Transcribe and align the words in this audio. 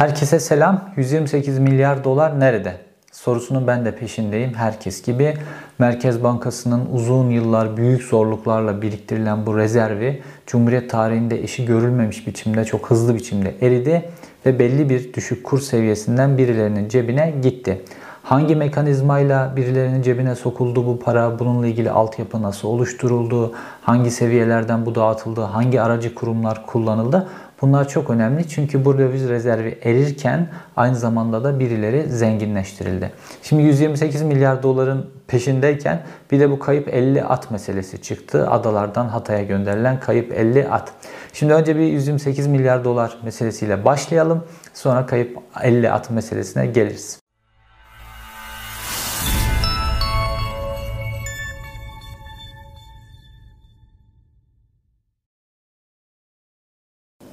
Herkese 0.00 0.40
selam. 0.40 0.84
128 0.96 1.58
milyar 1.58 2.04
dolar 2.04 2.40
nerede? 2.40 2.76
Sorusunun 3.12 3.66
ben 3.66 3.84
de 3.84 3.96
peşindeyim. 3.96 4.54
Herkes 4.54 5.02
gibi 5.02 5.34
Merkez 5.78 6.22
Bankası'nın 6.22 6.86
uzun 6.92 7.30
yıllar 7.30 7.76
büyük 7.76 8.02
zorluklarla 8.02 8.82
biriktirilen 8.82 9.46
bu 9.46 9.58
rezervi 9.58 10.22
Cumhuriyet 10.46 10.90
tarihinde 10.90 11.42
eşi 11.42 11.66
görülmemiş 11.66 12.26
biçimde 12.26 12.64
çok 12.64 12.90
hızlı 12.90 13.14
biçimde 13.14 13.54
eridi 13.60 14.10
ve 14.46 14.58
belli 14.58 14.90
bir 14.90 15.14
düşük 15.14 15.44
kur 15.44 15.60
seviyesinden 15.60 16.38
birilerinin 16.38 16.88
cebine 16.88 17.34
gitti. 17.42 17.82
Hangi 18.22 18.56
mekanizmayla 18.56 19.56
birilerinin 19.56 20.02
cebine 20.02 20.34
sokuldu 20.34 20.86
bu 20.86 20.98
para, 20.98 21.38
bununla 21.38 21.66
ilgili 21.66 21.90
altyapı 21.90 22.42
nasıl 22.42 22.68
oluşturuldu, 22.68 23.54
hangi 23.82 24.10
seviyelerden 24.10 24.86
bu 24.86 24.94
dağıtıldı, 24.94 25.40
hangi 25.40 25.80
aracı 25.80 26.14
kurumlar 26.14 26.66
kullanıldı 26.66 27.28
Bunlar 27.60 27.88
çok 27.88 28.10
önemli 28.10 28.48
çünkü 28.48 28.84
bu 28.84 28.98
döviz 28.98 29.28
rezervi 29.28 29.78
erirken 29.82 30.48
aynı 30.76 30.96
zamanda 30.96 31.44
da 31.44 31.58
birileri 31.58 32.08
zenginleştirildi. 32.08 33.12
Şimdi 33.42 33.62
128 33.62 34.22
milyar 34.22 34.62
doların 34.62 35.10
peşindeyken 35.26 36.02
bir 36.30 36.40
de 36.40 36.50
bu 36.50 36.58
kayıp 36.58 36.88
50 36.88 37.22
at 37.22 37.50
meselesi 37.50 38.02
çıktı. 38.02 38.50
Adalardan 38.50 39.08
Hatay'a 39.08 39.42
gönderilen 39.42 40.00
kayıp 40.00 40.32
50 40.32 40.68
at. 40.68 40.92
Şimdi 41.32 41.52
önce 41.52 41.76
bir 41.76 41.80
128 41.80 42.46
milyar 42.46 42.84
dolar 42.84 43.18
meselesiyle 43.24 43.84
başlayalım. 43.84 44.44
Sonra 44.74 45.06
kayıp 45.06 45.38
50 45.62 45.90
at 45.90 46.10
meselesine 46.10 46.66
geliriz. 46.66 47.20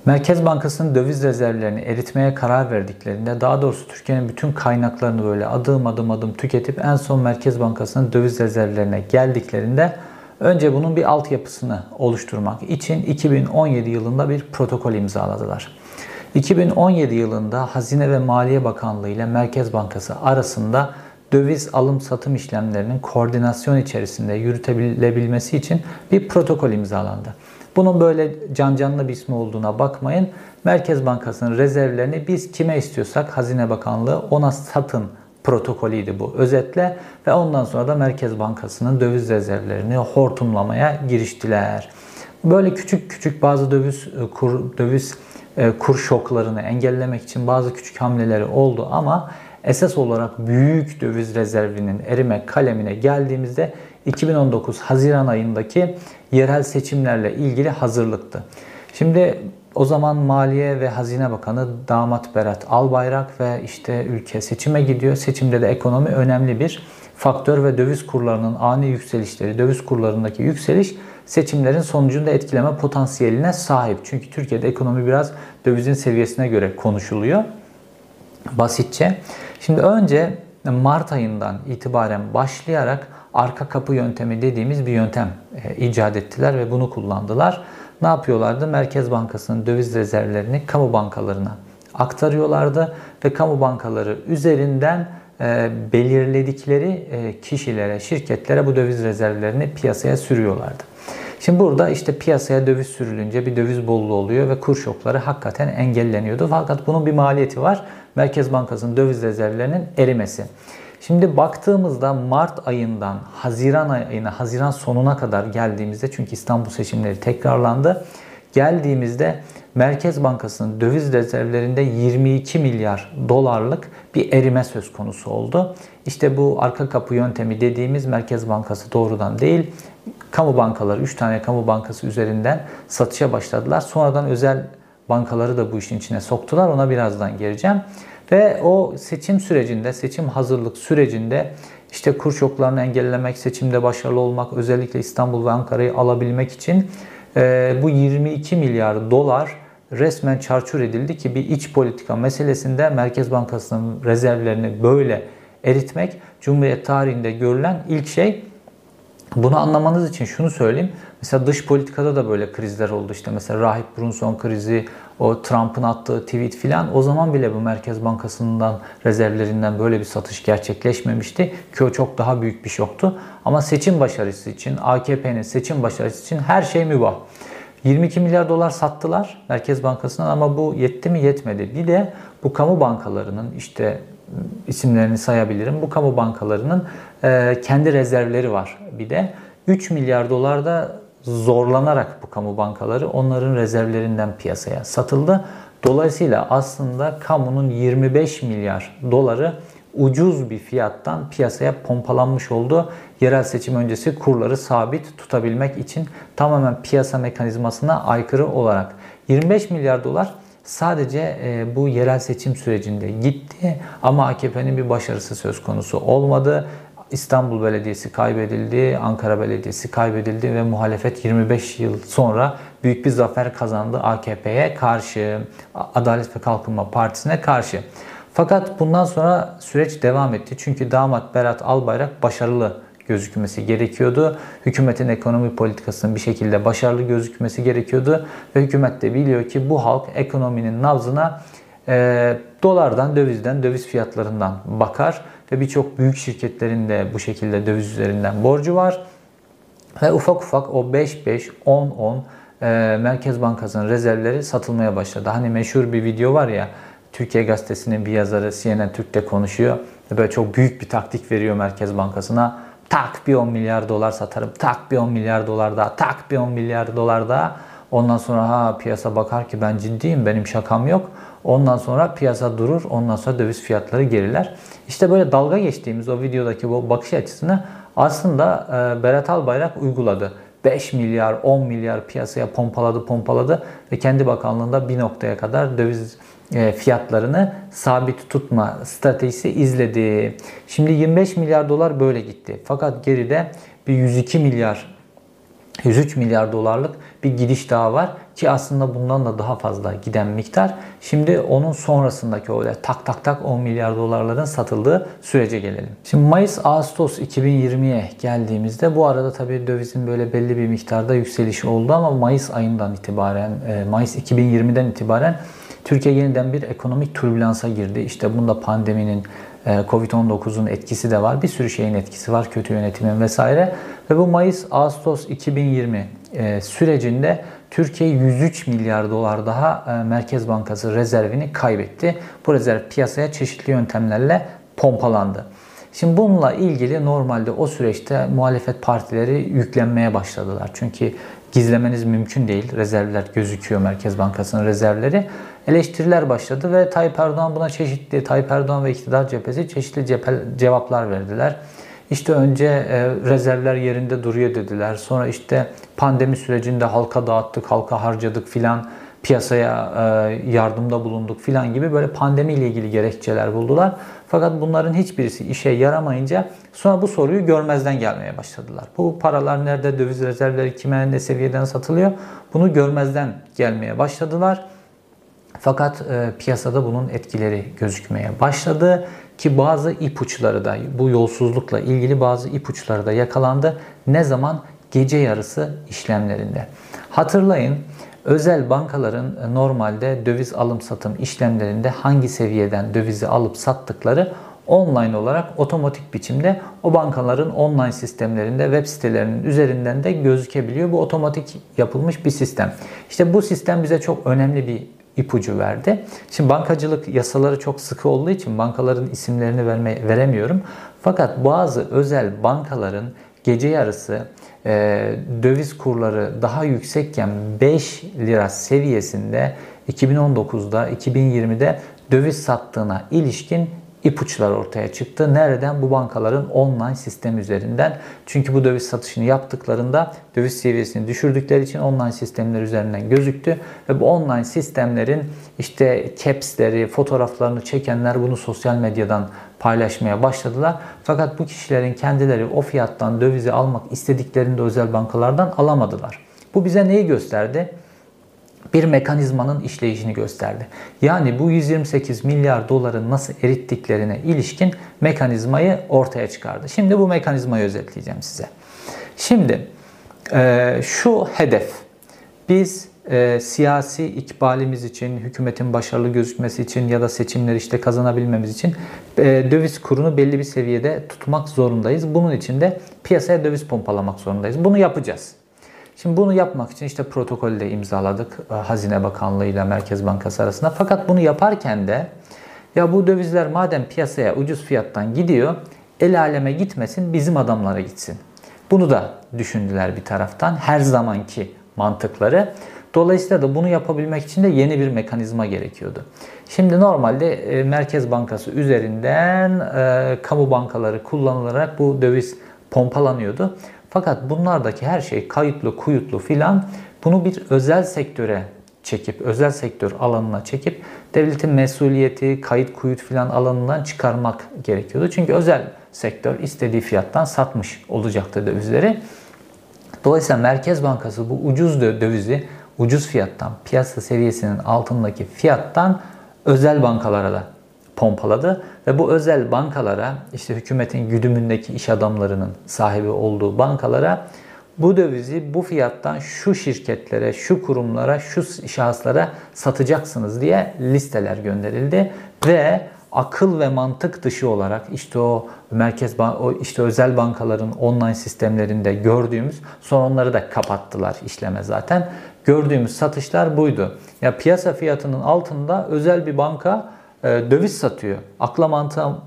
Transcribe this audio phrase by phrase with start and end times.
[0.07, 6.11] Merkez Bankası'nın döviz rezervlerini eritmeye karar verdiklerinde daha doğrusu Türkiye'nin bütün kaynaklarını böyle adım adım
[6.11, 9.95] adım tüketip en son Merkez Bankası'nın döviz rezervlerine geldiklerinde
[10.39, 15.77] önce bunun bir altyapısını oluşturmak için 2017 yılında bir protokol imzaladılar.
[16.35, 20.89] 2017 yılında Hazine ve Maliye Bakanlığı ile Merkez Bankası arasında
[21.31, 25.81] döviz alım satım işlemlerinin koordinasyon içerisinde yürütebilebilmesi için
[26.11, 27.35] bir protokol imzalandı.
[27.77, 30.29] Bunun böyle can canlı bir ismi olduğuna bakmayın.
[30.63, 35.05] Merkez Bankası'nın rezervlerini biz kime istiyorsak Hazine Bakanlığı ona satın
[35.43, 36.97] protokolüydü bu özetle
[37.27, 41.89] ve ondan sonra da Merkez Bankası'nın döviz rezervlerini hortumlamaya giriştiler.
[42.43, 45.17] Böyle küçük küçük bazı döviz e, kur döviz
[45.57, 49.31] e, kur şoklarını engellemek için bazı küçük hamleleri oldu ama
[49.63, 53.73] esas olarak büyük döviz rezervinin erime kalemine geldiğimizde
[54.07, 55.95] 2019 Haziran ayındaki
[56.31, 58.43] yerel seçimlerle ilgili hazırlıktı.
[58.93, 59.39] Şimdi
[59.75, 65.15] o zaman Maliye ve Hazine Bakanı Damat Berat Albayrak ve işte ülke seçime gidiyor.
[65.15, 66.83] Seçimde de ekonomi önemli bir
[67.15, 73.97] faktör ve döviz kurlarının ani yükselişleri, döviz kurlarındaki yükseliş seçimlerin sonucunda etkileme potansiyeline sahip.
[74.03, 75.31] Çünkü Türkiye'de ekonomi biraz
[75.65, 77.43] dövizin seviyesine göre konuşuluyor.
[78.51, 79.17] Basitçe.
[79.59, 83.07] Şimdi önce Mart ayından itibaren başlayarak
[83.37, 85.29] arka kapı yöntemi dediğimiz bir yöntem
[85.63, 87.61] e, icat ettiler ve bunu kullandılar.
[88.01, 88.67] Ne yapıyorlardı?
[88.67, 91.57] Merkez Bankası'nın döviz rezervlerini kamu bankalarına
[91.93, 92.95] aktarıyorlardı
[93.25, 95.09] ve kamu bankaları üzerinden
[95.41, 100.83] e, belirledikleri e, kişilere, şirketlere bu döviz rezervlerini piyasaya sürüyorlardı.
[101.39, 106.47] Şimdi burada işte piyasaya döviz sürülünce bir döviz bolluğu oluyor ve kur şokları hakikaten engelleniyordu.
[106.47, 107.85] Fakat bunun bir maliyeti var.
[108.15, 110.45] Merkez Bankası'nın döviz rezervlerinin erimesi.
[111.07, 118.05] Şimdi baktığımızda Mart ayından Haziran ayına, Haziran sonuna kadar geldiğimizde çünkü İstanbul seçimleri tekrarlandı.
[118.53, 119.43] Geldiğimizde
[119.75, 125.75] Merkez Bankası'nın döviz rezervlerinde 22 milyar dolarlık bir erime söz konusu oldu.
[126.05, 129.71] İşte bu arka kapı yöntemi dediğimiz Merkez Bankası doğrudan değil,
[130.31, 133.81] kamu bankaları, 3 tane kamu bankası üzerinden satışa başladılar.
[133.81, 134.67] Sonradan özel
[135.09, 136.67] bankaları da bu işin içine soktular.
[136.67, 137.81] Ona birazdan geleceğim.
[138.31, 141.51] Ve o seçim sürecinde, seçim hazırlık sürecinde
[141.91, 146.87] işte kur şoklarını engellemek, seçimde başarılı olmak, özellikle İstanbul ve Ankara'yı alabilmek için
[147.37, 149.51] e, bu 22 milyar dolar
[149.91, 155.23] resmen çarçur edildi ki bir iç politika meselesinde Merkez Bankası'nın rezervlerini böyle
[155.63, 158.43] eritmek Cumhuriyet tarihinde görülen ilk şey.
[159.35, 160.91] Bunu anlamanız için şunu söyleyeyim.
[161.21, 163.11] Mesela dış politikada da böyle krizler oldu.
[163.11, 164.85] İşte mesela Rahip Brunson krizi,
[165.19, 170.43] o Trump'ın attığı tweet filan o zaman bile bu Merkez Bankası'ndan rezervlerinden böyle bir satış
[170.43, 173.19] gerçekleşmemişti ki o çok daha büyük bir şoktu.
[173.45, 177.13] Ama seçim başarısı için, AKP'nin seçim başarısı için her şey mübah.
[177.83, 181.75] 22 milyar dolar sattılar Merkez Bankası'ndan ama bu yetti mi yetmedi.
[181.75, 182.13] Bir de
[182.43, 183.99] bu kamu bankalarının işte
[184.67, 185.81] isimlerini sayabilirim.
[185.81, 186.83] Bu kamu bankalarının
[187.61, 189.33] kendi rezervleri var bir de.
[189.67, 190.91] 3 milyar dolar da
[191.27, 195.45] zorlanarak bu kamu bankaları onların rezervlerinden piyasaya satıldı.
[195.83, 199.53] Dolayısıyla aslında kamunun 25 milyar doları
[199.93, 202.91] ucuz bir fiyattan piyasaya pompalanmış oldu.
[203.21, 208.95] Yerel seçim öncesi kurları sabit tutabilmek için tamamen piyasa mekanizmasına aykırı olarak
[209.27, 210.33] 25 milyar dolar
[210.63, 216.67] sadece e, bu yerel seçim sürecinde gitti ama AKP'nin bir başarısı söz konusu olmadı.
[217.11, 223.99] İstanbul Belediyesi kaybedildi, Ankara Belediyesi kaybedildi ve muhalefet 25 yıl sonra büyük bir zafer kazandı
[223.99, 225.39] AKP'ye karşı,
[225.75, 227.83] Adalet ve Kalkınma Partisi'ne karşı.
[228.33, 230.55] Fakat bundan sonra süreç devam etti.
[230.57, 232.77] Çünkü damat Berat Albayrak başarılı
[233.07, 234.37] gözükmesi gerekiyordu.
[234.65, 238.25] Hükümetin ekonomi politikasının bir şekilde başarılı gözükmesi gerekiyordu.
[238.55, 241.41] Ve hükümet de biliyor ki bu halk ekonominin nabzına
[241.87, 245.21] e, dolardan, dövizden, döviz fiyatlarından bakar
[245.51, 249.01] ve birçok büyük şirketlerin de bu şekilde döviz üzerinden borcu var.
[250.01, 252.19] Ve ufak ufak o 5-5, 10-10
[252.61, 255.29] e, Merkez Bankası'nın rezervleri satılmaya başladı.
[255.29, 256.67] Hani meşhur bir video var ya
[257.13, 259.77] Türkiye Gazetesi'nin bir yazarı CNN Türk'te konuşuyor.
[260.11, 262.59] Böyle çok büyük bir taktik veriyor Merkez Bankası'na.
[262.89, 264.51] Tak bir 10 milyar dolar satarım.
[264.59, 265.95] Tak bir 10 milyar dolar daha.
[265.95, 267.55] Tak bir 10 milyar dolar daha.
[267.91, 271.11] Ondan sonra ha piyasa bakar ki ben ciddiyim benim şakam yok.
[271.47, 272.83] Ondan sonra piyasa durur.
[272.89, 274.55] Ondan sonra döviz fiyatları geriler.
[274.87, 277.63] İşte böyle dalga geçtiğimiz o videodaki bu bakış açısını
[277.95, 280.33] aslında e, Berat Albayrak uyguladı.
[280.65, 286.17] 5 milyar, 10 milyar piyasaya pompaladı, pompaladı ve kendi bakanlığında bir noktaya kadar döviz
[286.53, 290.37] e, fiyatlarını sabit tutma stratejisi izledi.
[290.67, 292.61] Şimdi 25 milyar dolar böyle gitti.
[292.65, 293.51] Fakat geride
[293.87, 294.97] bir 102 milyar
[295.83, 296.95] 103 milyar dolarlık
[297.27, 300.73] bir gidiş daha var ki aslında bundan da daha fazla giden miktar.
[301.01, 305.89] Şimdi onun sonrasındaki öyle tak tak tak 10 milyar dolarların satıldığı sürece gelelim.
[306.03, 312.11] Şimdi Mayıs-Ağustos 2020'ye geldiğimizde bu arada tabii dövizin böyle belli bir miktarda yükselişi oldu ama
[312.11, 315.39] Mayıs ayından itibaren, e, Mayıs 2020'den itibaren
[315.83, 317.99] Türkiye yeniden bir ekonomik türbülansa girdi.
[317.99, 319.23] İşte bunda pandeminin,
[319.65, 321.41] e, Covid-19'un etkisi de var.
[321.41, 322.51] Bir sürü şeyin etkisi var.
[322.51, 323.75] Kötü yönetimin vesaire.
[324.09, 326.07] Ve bu Mayıs-Ağustos 2020 e,
[326.61, 332.15] sürecinde Türkiye 103 milyar dolar daha e, Merkez Bankası rezervini kaybetti.
[332.45, 334.45] Bu rezerv piyasaya çeşitli yöntemlerle
[334.77, 335.45] pompalandı.
[335.93, 340.71] Şimdi bununla ilgili normalde o süreçte muhalefet partileri yüklenmeye başladılar.
[340.73, 341.13] Çünkü
[341.51, 342.75] gizlemeniz mümkün değil.
[342.75, 345.27] Rezervler gözüküyor Merkez Bankası'nın rezervleri.
[345.67, 351.09] Eleştiriler başladı ve Tayyip Erdoğan buna çeşitli, Tayyip Erdoğan ve iktidar cephesi çeşitli cephe, cevaplar
[351.11, 351.55] verdiler.
[352.11, 354.95] İşte önce e, rezervler yerinde duruyor dediler.
[354.95, 355.67] Sonra işte
[355.97, 358.89] pandemi sürecinde halka dağıttık, halka harcadık filan,
[359.23, 363.95] piyasaya e, yardımda bulunduk filan gibi böyle pandemiyle ilgili gerekçeler buldular.
[364.27, 368.85] Fakat bunların hiçbirisi işe yaramayınca sonra bu soruyu görmezden gelmeye başladılar.
[368.97, 372.11] Bu paralar nerede, döviz rezervleri kime, ne seviyeden satılıyor?
[372.53, 374.65] Bunu görmezden gelmeye başladılar.
[375.59, 379.07] Fakat e, piyasada bunun etkileri gözükmeye başladı
[379.37, 383.79] ki bazı ipuçları da bu yolsuzlukla ilgili bazı ipuçları da yakalandı.
[384.07, 384.63] Ne zaman?
[384.91, 386.67] Gece yarısı işlemlerinde.
[387.09, 387.77] Hatırlayın
[388.25, 394.33] özel bankaların normalde döviz alım satım işlemlerinde hangi seviyeden dövizi alıp sattıkları
[394.67, 400.91] online olarak otomatik biçimde o bankaların online sistemlerinde web sitelerinin üzerinden de gözükebiliyor.
[400.91, 402.73] Bu otomatik yapılmış bir sistem.
[403.09, 406.05] İşte bu sistem bize çok önemli bir ipucu verdi.
[406.31, 410.61] Şimdi bankacılık yasaları çok sıkı olduğu için bankaların isimlerini verme, veremiyorum.
[411.01, 413.05] Fakat bazı özel bankaların
[413.43, 414.27] gece yarısı
[414.65, 417.29] e, döviz kurları daha yüksekken
[417.61, 419.55] 5 lira seviyesinde
[419.91, 421.79] 2019'da 2020'de
[422.11, 423.69] döviz sattığına ilişkin
[424.07, 425.33] ipuçlar ortaya çıktı.
[425.33, 425.81] Nereden?
[425.81, 427.97] Bu bankaların online sistem üzerinden.
[428.25, 433.57] Çünkü bu döviz satışını yaptıklarında döviz seviyesini düşürdükleri için online sistemler üzerinden gözüktü.
[433.89, 435.23] Ve bu online sistemlerin
[435.59, 440.75] işte caps'leri, fotoğraflarını çekenler bunu sosyal medyadan paylaşmaya başladılar.
[441.03, 446.19] Fakat bu kişilerin kendileri o fiyattan dövizi almak istediklerinde özel bankalardan alamadılar.
[446.53, 447.73] Bu bize neyi gösterdi?
[448.73, 450.67] Bir mekanizmanın işleyişini gösterdi.
[451.01, 456.69] Yani bu 128 milyar doları nasıl erittiklerine ilişkin mekanizmayı ortaya çıkardı.
[456.69, 458.49] Şimdi bu mekanizmayı özetleyeceğim size.
[459.17, 459.67] Şimdi
[460.33, 461.71] e, şu hedef
[462.49, 468.75] biz e, siyasi ikbalimiz için, hükümetin başarılı gözükmesi için ya da seçimleri işte kazanabilmemiz için
[469.17, 472.13] e, döviz kurunu belli bir seviyede tutmak zorundayız.
[472.13, 474.63] Bunun için de piyasaya döviz pompalamak zorundayız.
[474.63, 475.35] Bunu yapacağız.
[476.01, 480.69] Şimdi bunu yapmak için işte protokolü de imzaladık e, Hazine Bakanlığı ile Merkez Bankası arasında.
[480.69, 482.07] Fakat bunu yaparken de
[482.75, 485.55] ya bu dövizler madem piyasaya ucuz fiyattan gidiyor,
[485.99, 488.17] el aleme gitmesin, bizim adamlara gitsin.
[488.71, 490.55] Bunu da düşündüler bir taraftan.
[490.55, 492.53] Her zamanki mantıkları.
[492.95, 496.05] Dolayısıyla da bunu yapabilmek için de yeni bir mekanizma gerekiyordu.
[496.49, 502.37] Şimdi normalde e, Merkez Bankası üzerinden e, kamu bankaları kullanılarak bu döviz
[502.71, 503.57] pompalanıyordu.
[503.89, 506.65] Fakat bunlardaki her şey kayıtlı, kuyutlu filan
[507.03, 508.43] bunu bir özel sektöre
[508.83, 515.09] çekip, özel sektör alanına çekip devletin mesuliyeti, kayıt kuyut filan alanından çıkarmak gerekiyordu.
[515.09, 518.99] Çünkü özel sektör istediği fiyattan satmış olacaktı dövizleri.
[520.05, 526.01] Dolayısıyla Merkez Bankası bu ucuz dövizi ucuz fiyattan, piyasa seviyesinin altındaki fiyattan
[526.45, 527.43] özel bankalara da
[527.97, 534.27] pompaladı ve bu özel bankalara işte hükümetin güdümündeki iş adamlarının sahibi olduğu bankalara
[534.77, 542.11] bu dövizi bu fiyattan şu şirketlere, şu kurumlara, şu şahıslara satacaksınız diye listeler gönderildi
[542.47, 548.93] ve akıl ve mantık dışı olarak işte o merkez o işte özel bankaların online sistemlerinde
[548.93, 552.09] gördüğümüz son onları da kapattılar işleme zaten.
[552.45, 553.97] Gördüğümüz satışlar buydu.
[554.21, 556.96] Ya piyasa fiyatının altında özel bir banka
[557.51, 558.17] döviz satıyor.
[558.39, 559.19] Akla mantığa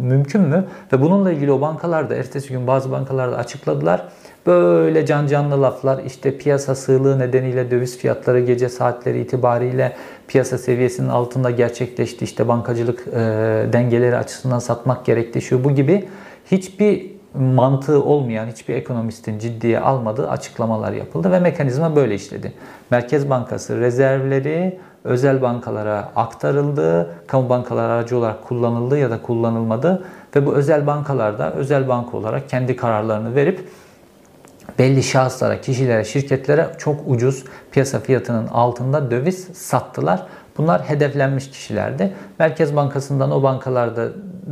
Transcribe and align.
mümkün 0.00 0.40
mü? 0.40 0.64
Ve 0.92 1.00
bununla 1.00 1.32
ilgili 1.32 1.52
o 1.52 1.60
bankalar 1.60 2.10
da 2.10 2.14
ertesi 2.14 2.48
gün 2.48 2.66
bazı 2.66 2.90
bankalar 2.90 3.32
da 3.32 3.36
açıkladılar. 3.36 4.08
Böyle 4.46 5.06
can 5.06 5.26
canlı 5.26 5.62
laflar 5.62 6.04
işte 6.04 6.38
piyasa 6.38 6.74
sığlığı 6.74 7.18
nedeniyle 7.18 7.70
döviz 7.70 7.98
fiyatları 7.98 8.40
gece 8.40 8.68
saatleri 8.68 9.20
itibariyle 9.20 9.96
piyasa 10.28 10.58
seviyesinin 10.58 11.08
altında 11.08 11.50
gerçekleşti. 11.50 12.24
İşte 12.24 12.48
bankacılık 12.48 13.06
e, 13.06 13.12
dengeleri 13.72 14.16
açısından 14.16 14.58
satmak 14.58 15.04
gerekti 15.04 15.42
şu 15.42 15.64
bu 15.64 15.70
gibi 15.70 16.08
hiçbir 16.50 17.12
mantığı 17.34 18.04
olmayan 18.04 18.46
hiçbir 18.46 18.74
ekonomistin 18.74 19.38
ciddiye 19.38 19.80
almadığı 19.80 20.30
açıklamalar 20.30 20.92
yapıldı 20.92 21.32
ve 21.32 21.38
mekanizma 21.38 21.96
böyle 21.96 22.14
işledi. 22.14 22.52
Merkez 22.90 23.30
Bankası 23.30 23.80
rezervleri 23.80 24.78
özel 25.04 25.42
bankalara 25.42 26.08
aktarıldı, 26.16 27.14
kamu 27.26 27.48
bankaları 27.48 27.92
aracı 27.92 28.16
olarak 28.18 28.44
kullanıldı 28.44 28.98
ya 28.98 29.10
da 29.10 29.22
kullanılmadı 29.22 30.04
ve 30.36 30.46
bu 30.46 30.54
özel 30.54 30.86
bankalarda 30.86 31.52
özel 31.52 31.88
banka 31.88 32.16
olarak 32.16 32.48
kendi 32.48 32.76
kararlarını 32.76 33.34
verip 33.34 33.68
belli 34.78 35.02
şahıslara, 35.02 35.60
kişilere, 35.60 36.04
şirketlere 36.04 36.66
çok 36.78 37.00
ucuz 37.06 37.44
piyasa 37.72 38.00
fiyatının 38.00 38.46
altında 38.46 39.10
döviz 39.10 39.44
sattılar. 39.44 40.26
Bunlar 40.58 40.82
hedeflenmiş 40.82 41.50
kişilerdi. 41.50 42.12
Merkez 42.38 42.76
Bankası'ndan 42.76 43.30
o 43.30 43.42
bankalarda 43.42 44.08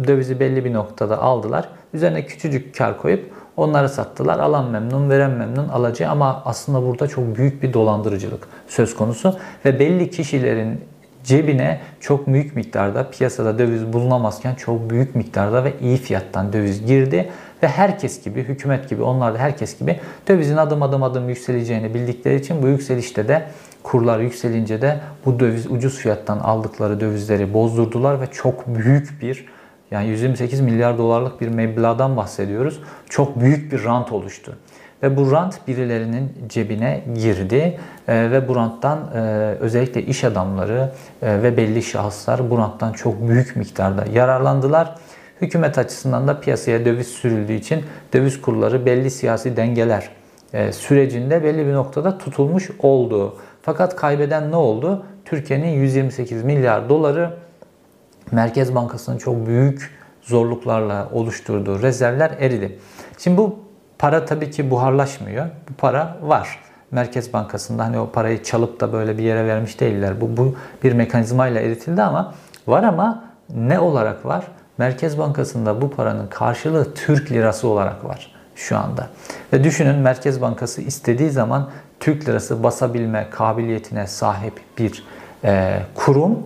dövizi 0.06 0.40
belli 0.40 0.64
bir 0.64 0.72
noktada 0.72 1.22
aldılar. 1.22 1.68
Üzerine 1.94 2.26
küçücük 2.26 2.76
kar 2.78 2.98
koyup 2.98 3.30
onları 3.56 3.88
sattılar. 3.88 4.38
Alan 4.38 4.70
memnun, 4.70 5.10
veren 5.10 5.30
memnun, 5.30 5.68
alıcı. 5.68 6.08
Ama 6.08 6.42
aslında 6.44 6.86
burada 6.86 7.08
çok 7.08 7.36
büyük 7.36 7.62
bir 7.62 7.72
dolandırıcılık 7.72 8.48
söz 8.68 8.96
konusu. 8.96 9.36
Ve 9.64 9.78
belli 9.78 10.10
kişilerin 10.10 10.80
cebine 11.24 11.80
çok 12.00 12.26
büyük 12.26 12.56
miktarda 12.56 13.10
piyasada 13.10 13.58
döviz 13.58 13.92
bulunamazken 13.92 14.54
çok 14.54 14.90
büyük 14.90 15.14
miktarda 15.14 15.64
ve 15.64 15.72
iyi 15.80 15.96
fiyattan 15.96 16.52
döviz 16.52 16.86
girdi. 16.86 17.30
Ve 17.62 17.68
herkes 17.68 18.24
gibi, 18.24 18.42
hükümet 18.42 18.88
gibi, 18.90 19.02
onlar 19.02 19.34
da 19.34 19.38
herkes 19.38 19.78
gibi 19.78 20.00
dövizin 20.28 20.56
adım 20.56 20.82
adım 20.82 21.02
adım 21.02 21.28
yükseleceğini 21.28 21.94
bildikleri 21.94 22.40
için 22.40 22.62
bu 22.62 22.68
yükselişte 22.68 23.28
de 23.28 23.46
kurlar 23.82 24.20
yükselince 24.20 24.82
de 24.82 25.00
bu 25.26 25.40
döviz 25.40 25.66
ucuz 25.70 25.98
fiyattan 25.98 26.38
aldıkları 26.38 27.00
dövizleri 27.00 27.54
bozdurdular 27.54 28.20
ve 28.20 28.26
çok 28.26 28.66
büyük 28.66 29.22
bir 29.22 29.46
yani 29.90 30.08
128 30.08 30.60
milyar 30.60 30.98
dolarlık 30.98 31.40
bir 31.40 31.48
meblağdan 31.48 32.16
bahsediyoruz. 32.16 32.80
Çok 33.08 33.40
büyük 33.40 33.72
bir 33.72 33.84
rant 33.84 34.12
oluştu. 34.12 34.56
Ve 35.02 35.16
bu 35.16 35.32
rant 35.32 35.68
birilerinin 35.68 36.32
cebine 36.48 37.04
girdi 37.14 37.78
e, 38.08 38.30
ve 38.30 38.48
bu 38.48 38.56
ranttan 38.56 38.98
e, 39.14 39.18
özellikle 39.60 40.02
iş 40.02 40.24
adamları 40.24 40.92
e, 41.22 41.42
ve 41.42 41.56
belli 41.56 41.82
şahıslar 41.82 42.50
bu 42.50 42.58
ranttan 42.58 42.92
çok 42.92 43.28
büyük 43.28 43.56
miktarda 43.56 44.04
yararlandılar. 44.12 44.94
Hükümet 45.40 45.78
açısından 45.78 46.28
da 46.28 46.40
piyasaya 46.40 46.84
döviz 46.84 47.06
sürüldüğü 47.06 47.52
için 47.52 47.84
döviz 48.12 48.40
kurları 48.40 48.86
belli 48.86 49.10
siyasi 49.10 49.56
dengeler 49.56 50.08
e, 50.52 50.72
sürecinde 50.72 51.44
belli 51.44 51.66
bir 51.66 51.72
noktada 51.72 52.18
tutulmuş 52.18 52.70
oldu. 52.78 53.36
Fakat 53.62 53.96
kaybeden 53.96 54.50
ne 54.50 54.56
oldu? 54.56 55.04
Türkiye'nin 55.24 55.68
128 55.68 56.44
milyar 56.44 56.88
doları 56.88 57.30
Merkez 58.32 58.74
Bankası'nın 58.74 59.18
çok 59.18 59.46
büyük 59.46 60.00
zorluklarla 60.22 61.08
oluşturduğu 61.12 61.82
rezervler 61.82 62.30
eridi. 62.38 62.78
Şimdi 63.18 63.36
bu 63.36 63.58
para 63.98 64.24
tabii 64.24 64.50
ki 64.50 64.70
buharlaşmıyor. 64.70 65.46
Bu 65.46 65.74
para 65.78 66.16
var. 66.22 66.58
Merkez 66.90 67.32
Bankası'nda 67.32 67.84
hani 67.84 67.98
o 67.98 68.10
parayı 68.10 68.42
çalıp 68.42 68.80
da 68.80 68.92
böyle 68.92 69.18
bir 69.18 69.22
yere 69.22 69.46
vermiş 69.46 69.80
değiller. 69.80 70.20
Bu, 70.20 70.36
bu 70.36 70.54
bir 70.84 70.92
mekanizmayla 70.92 71.60
eritildi 71.60 72.02
ama 72.02 72.34
var 72.66 72.82
ama 72.82 73.24
ne 73.54 73.78
olarak 73.78 74.26
var? 74.26 74.44
Merkez 74.78 75.18
Bankası'nda 75.18 75.80
bu 75.80 75.90
paranın 75.90 76.26
karşılığı 76.26 76.94
Türk 76.94 77.32
lirası 77.32 77.68
olarak 77.68 78.04
var 78.04 78.34
şu 78.54 78.78
anda. 78.78 79.08
Ve 79.52 79.64
düşünün 79.64 79.96
Merkez 79.96 80.40
Bankası 80.40 80.82
istediği 80.82 81.30
zaman 81.30 81.70
Türk 82.00 82.28
lirası 82.28 82.62
basabilme 82.62 83.26
kabiliyetine 83.30 84.06
sahip 84.06 84.60
bir 84.78 85.04
e, 85.44 85.82
kurum 85.94 86.38